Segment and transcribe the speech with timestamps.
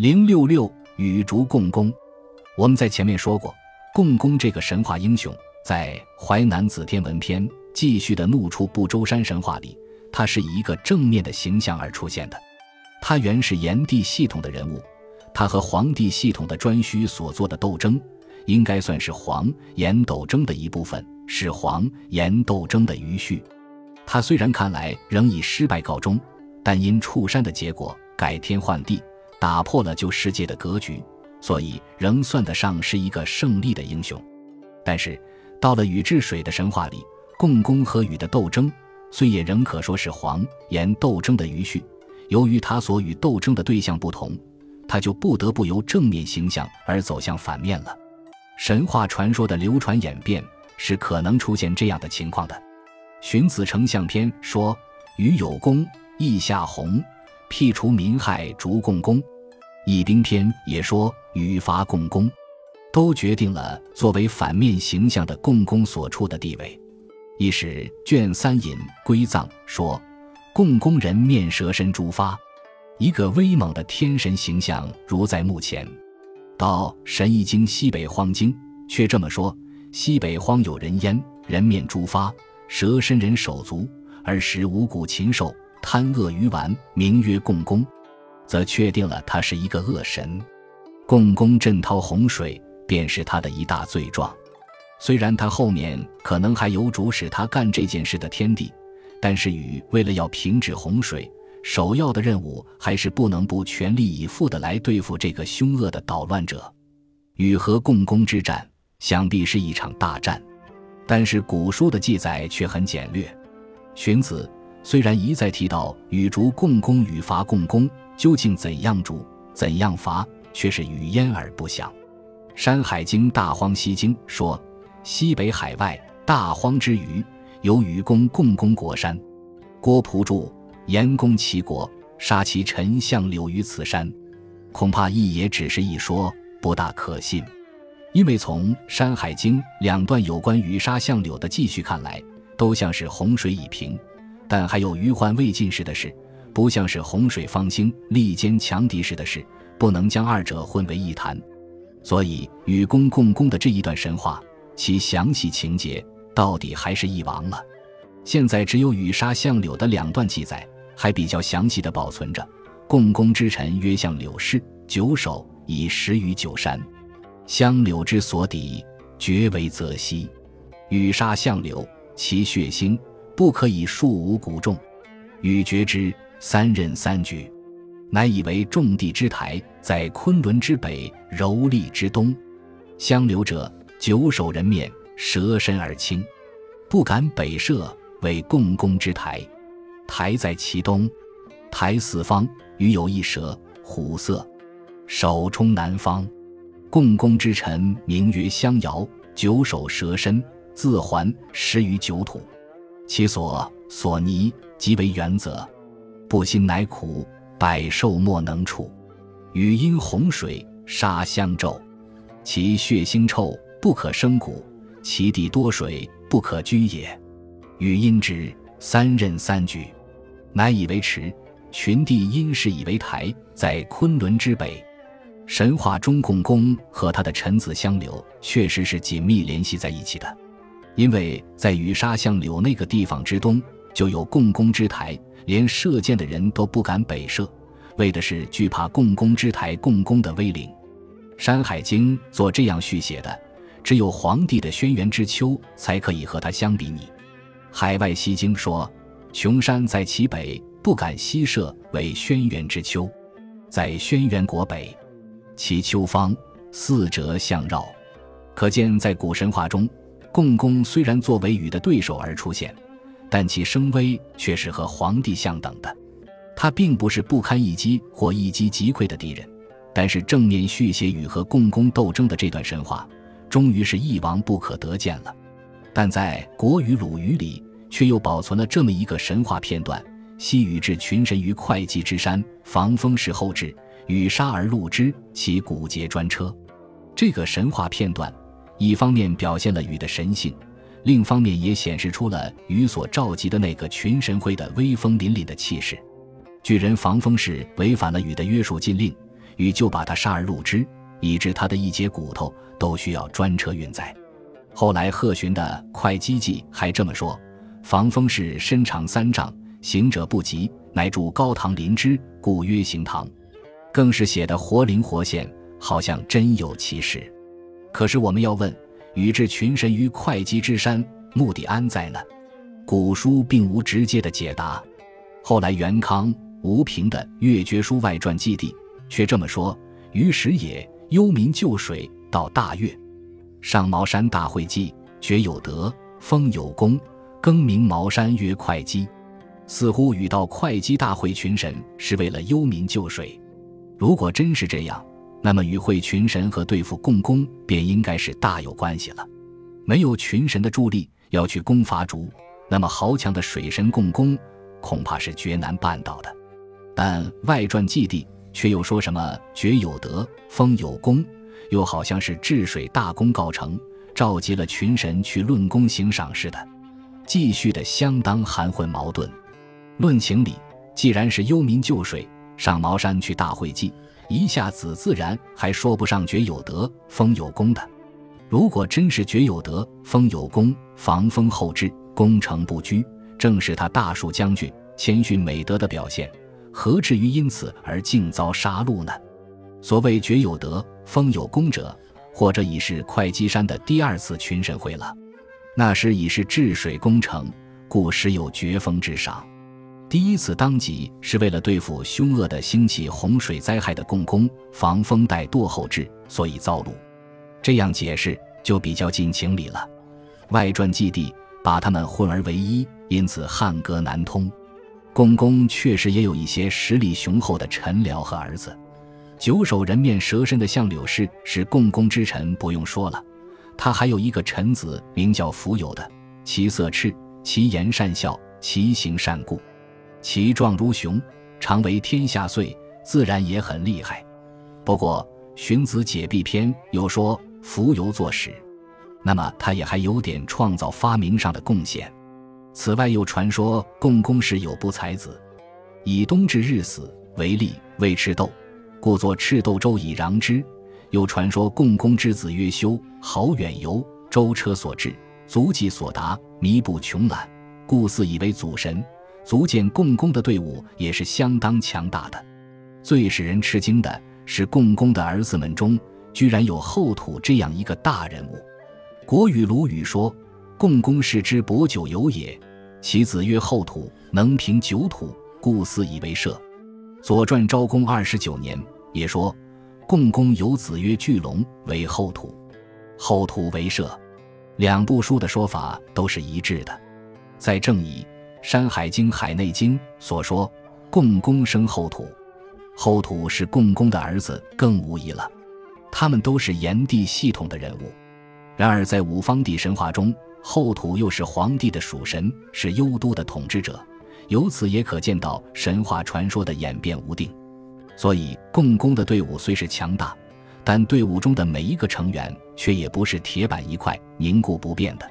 [0.00, 1.92] 零六六与烛共工，
[2.56, 3.54] 我们在前面说过，
[3.92, 5.30] 共工这个神话英雄，
[5.62, 9.76] 在《淮南子·天文篇》继续的怒触不周山神话里，
[10.10, 12.36] 他是以一个正面的形象而出现的。
[13.02, 14.80] 他原是炎帝系统的人物，
[15.34, 18.00] 他和黄帝系统的颛顼所做的斗争，
[18.46, 23.44] 应该算是黄炎斗争的一部分，是黄炎斗争的余绪。
[24.06, 26.18] 他虽然看来仍以失败告终，
[26.64, 29.02] 但因触山的结果改天换地，
[29.40, 31.02] 打破了旧世界的格局，
[31.40, 34.22] 所以仍算得上是一个胜利的英雄。
[34.84, 35.20] 但是
[35.60, 37.02] 到了禹治水的神话里，
[37.38, 38.70] 共工和禹的斗争，
[39.10, 41.82] 虽也仍可说是黄炎斗争的余绪。
[42.28, 44.38] 由于他所与斗争的对象不同，
[44.86, 47.96] 他就不得不由正面形象而走向反面了。
[48.58, 50.44] 神话传说的流传演变
[50.76, 52.54] 是可能出现这样的情况的。
[53.20, 54.76] 《荀子·丞相篇》说
[55.16, 55.86] ：“禹有功，
[56.18, 57.02] 义下弘，
[57.50, 59.20] 辟除民害，逐共工。”
[59.84, 62.30] 《易兵篇》也说：“与伐共工，
[62.92, 66.80] 都决定了作为反面形象的共工所处的地位。”
[67.44, 67.66] 《一是》
[68.06, 70.00] 卷三引归藏说
[70.54, 72.38] ：“共工人面蛇身诸发，
[72.98, 75.86] 一个威猛的天神形象如在目前。”
[76.56, 78.52] 到《神异经·西北荒经》
[78.88, 79.56] 却这么说
[79.92, 82.32] ：“西北荒有人焉，人面诸发。”
[82.68, 83.88] 蛇身人手足，
[84.22, 87.86] 而食五谷禽兽，贪恶鱼丸，名曰共工，
[88.46, 90.40] 则确定了他是一个恶神。
[91.06, 94.32] 共工震涛洪水，便是他的一大罪状。
[94.98, 98.72] 虽然他后面可能还有主使他干这件事的天地，
[99.20, 101.30] 但是禹为了要平止洪水，
[101.62, 106.72] 首要的任务还是不能不全力以赴的来对付这个凶恶的捣乱者。
[107.36, 110.40] 禹和共工之战，想必是一场大战。
[111.06, 113.26] 但是古书的记载却很简略。
[113.94, 114.48] 荀子
[114.82, 121.90] 虽然一再提到禹逐共工与伐共工究竟怎样竹怎样伐，却是语焉而不详。
[122.54, 124.60] 《山海经·大荒西经》说
[125.02, 127.24] ：“西北海外大荒之余，
[127.62, 129.18] 有禹攻共工国山。
[129.80, 130.52] 郭璞注：
[130.86, 134.10] 严攻其国，杀其臣相柳于此山。
[134.72, 137.44] 恐怕亦也只是一说，不大可信。”
[138.12, 142.20] 因为从《山海经》两段有关羽杀相柳的记叙看来，
[142.56, 143.96] 都像是洪水已平，
[144.50, 146.12] 但还有余患未尽时的事，
[146.52, 149.46] 不像是洪水方兴、力坚强敌时的事，
[149.78, 151.40] 不能将二者混为一谈。
[152.02, 154.42] 所以，与公共工的这一段神话，
[154.74, 157.62] 其详细情节到底还是一亡了。
[158.24, 162.44] 现在只有羽杀相柳的两段记载，还比较详细的保存着。
[162.88, 166.84] 共工之臣曰相柳氏，九首，以食于九山。
[167.46, 168.84] 相柳之所抵，
[169.16, 170.28] 绝为泽西。
[170.88, 171.86] 禹杀相柳，
[172.16, 172.98] 其血腥
[173.36, 174.76] 不可以数五谷众。
[175.42, 177.50] 禹绝之，三任三举，
[178.10, 182.34] 乃以为众地之台，在昆仑之北，柔利之东。
[182.98, 186.22] 相柳者，九首人面，蛇身而轻，
[186.88, 189.40] 不敢北涉，为共工之台。
[190.06, 191.08] 台在其东，
[191.70, 194.46] 台四方，余有一蛇，虎色，
[195.06, 196.28] 首冲南方。
[196.90, 200.42] 共工之臣名曰相尧，九首蛇身，
[200.74, 202.42] 自环食于九土，
[203.10, 205.68] 其所所泥即为原则，
[206.28, 207.26] 不心乃苦，
[207.58, 208.88] 百兽莫能处。
[209.52, 211.76] 禹因洪水杀相纣，
[212.44, 214.64] 其血腥臭，不可生谷，
[215.02, 217.20] 其地多水，不可居也。
[217.78, 219.88] 禹因之，三任三举，
[220.52, 221.34] 乃以为池。
[221.72, 224.84] 群帝因是以为台，在昆仑之北。
[225.46, 230.38] 神话中，共工和他的臣子相柳确实是紧密联系在一起的，
[230.96, 233.62] 因为在羽沙相柳那个地方之东
[233.94, 237.50] 就有共工之台，连射箭的人都不敢北射，
[237.96, 240.68] 为的是惧怕共工之台共工的威灵。
[241.36, 243.40] 《山海经》做这样续写的，
[243.82, 247.00] 只有黄帝的轩辕之丘才可以和他相比拟。
[247.72, 248.90] 《海外西经》说
[249.32, 253.10] ：“穷山在其北，不敢西射，为轩辕之丘，
[253.70, 254.94] 在轩辕国北。”
[255.56, 256.36] 其丘方
[256.72, 257.86] 四折相绕，
[258.54, 259.88] 可见在古神话中，
[260.32, 262.74] 共工虽然作为禹的对手而出现，
[263.28, 265.96] 但其声威却是和黄帝相等的。
[266.56, 269.48] 他并不是不堪一击或一击即溃的敌人，
[269.94, 273.08] 但是正面续写禹和共工斗争的这段神话，
[273.48, 275.34] 终于是一亡不可得见了。
[275.92, 280.02] 但在《国语·鲁语》里，却又保存了这么一个神话片段：
[280.38, 283.74] 西禹置群神于会稽之山，防风时后至。
[284.06, 286.54] 禹杀而戮之，其骨节专车。
[287.14, 288.32] 这个神话片段，
[288.80, 290.54] 一方面表现了禹的神性，
[291.02, 295.98] 另一方面也显示出了禹所召集的那个群神会的威风凛凛的气势。
[296.62, 299.14] 巨人防风氏违反了禹的约束禁令，
[299.58, 300.82] 禹就把他杀而入之，
[301.20, 304.16] 以致他的一节骨头都需要专车运载。
[304.72, 307.38] 后来贺询的《会稽记》还这么说
[307.84, 313.28] ：“防风氏身长三丈，行者不及，乃筑高堂临之，故曰行堂。”
[313.92, 315.46] 更是写得活灵活现，
[315.78, 317.30] 好像真有其事。
[317.92, 318.74] 可是我们要问：
[319.14, 321.04] 禹置群神于会稽之山，
[321.34, 322.18] 目的安在呢？
[322.86, 324.82] 古书并无直接的解答。
[325.42, 328.74] 后来元康、吴平的《越绝书外传记》地
[329.08, 329.76] 却这么说
[330.12, 332.96] ：“于时也，忧民救水，到大岳。”
[333.62, 336.98] 上茅山大会稽，觉有德，封有功，
[337.40, 339.06] 更名茅山曰会稽。
[339.66, 343.40] 似乎禹到会稽大会群神是为了忧民救水。
[343.96, 345.04] 如果真是这样，
[345.42, 349.26] 那么与会群神和对付共工便应该是大有关系了。
[349.86, 352.28] 没有群神的助力，要去攻伐竹，
[352.68, 354.38] 那么豪强的水神共工
[354.80, 356.34] 恐怕是绝难办到的。
[356.94, 361.24] 但外传记地却又说什么绝有德，封有功。
[361.70, 363.78] 又好像是治水大功告成，
[364.12, 366.58] 召集了群神去论功行赏似的，
[367.26, 369.30] 继续的相当含混矛盾。
[369.98, 370.56] 论情理，
[370.96, 373.92] 既然是忧民救水，上茅山去大会稽，
[374.30, 377.90] 一下子自然还说不上觉有德、封有功的。
[378.48, 383.04] 如果真是觉有德、封有功，防风后至，攻城不居，
[383.36, 386.30] 正是他大树将军谦逊美德的表现，
[386.72, 389.12] 何至于因此而竟遭杀戮呢？
[389.82, 391.96] 所谓绝有德、封有功者，
[392.32, 395.12] 或者已是会稽山的第二次群神会了。
[395.76, 397.52] 那时已是治水工程，
[397.88, 399.44] 故时有绝峰之赏。
[400.10, 406.92] 第一次当即是为了对付凶恶的兴起洪水灾害的共工，防风带堕后至，所以造路。
[407.62, 409.88] 这样解释就比较近情理了。
[410.48, 414.50] 外传记地把他们混而为一，因此汉格难通。
[415.12, 418.76] 共工确实也有一些实力雄厚的臣僚和儿子。
[419.38, 423.24] 九首人面蛇身的相柳氏是共工之臣，不用说了。
[423.78, 426.10] 他还有一个臣子，名叫苻友的，
[426.42, 427.14] 其色赤，
[427.44, 429.60] 其言善笑，其行善故，
[430.20, 431.20] 其状如熊，
[431.58, 434.24] 常为天下岁，自然也很厉害。
[434.84, 435.26] 不过
[435.60, 438.54] 《荀子·解弊篇》有说苻游作史，
[439.22, 442.12] 那么他也还有点创造发明上的贡献。
[442.72, 445.40] 此外，又传说共工时有不才子，
[446.04, 448.50] 以冬至日死为例，谓赤豆。
[449.00, 450.64] 故作赤豆粥以攘之。
[451.10, 455.12] 又传说共工之子曰修，好远游，舟车所至，
[455.46, 457.50] 足迹所达，弥不穷览，
[457.84, 459.04] 故似以为祖神。
[459.50, 462.40] 足见共工的队伍也是相当强大的。
[463.02, 465.98] 最使人吃惊的是，共工的儿子们中
[466.32, 468.56] 居然有后土这样一个大人物。
[469.26, 470.32] 国语鲁语说
[470.78, 472.56] ：“共工是之博九游也，
[473.00, 476.52] 其子曰后土，能平九土，故似以为社。”
[477.20, 478.80] 《左传》昭公二十九年
[479.12, 479.52] 也说，
[480.06, 482.54] 共工有子曰巨龙，为后土，
[483.18, 484.16] 后土为社。
[484.76, 486.96] 两部书的说法都是一致的。
[487.58, 488.24] 在《正义
[488.62, 490.70] 山海经·海内经》所说，
[491.10, 492.28] 共工生后土，
[492.96, 495.50] 后土是共工的儿子，更无疑了。
[496.12, 498.12] 他们都是炎帝系统的人物。
[498.76, 503.98] 然而，在五方帝神话中，后土又是皇帝的属神，是幽都的统治者。
[504.48, 507.54] 由此也可见到神话传说的演变无定，
[508.16, 510.36] 所以共工的队伍虽是强大，
[510.82, 515.30] 但队伍中的每一个成员却也不是铁板一块、凝固不变的。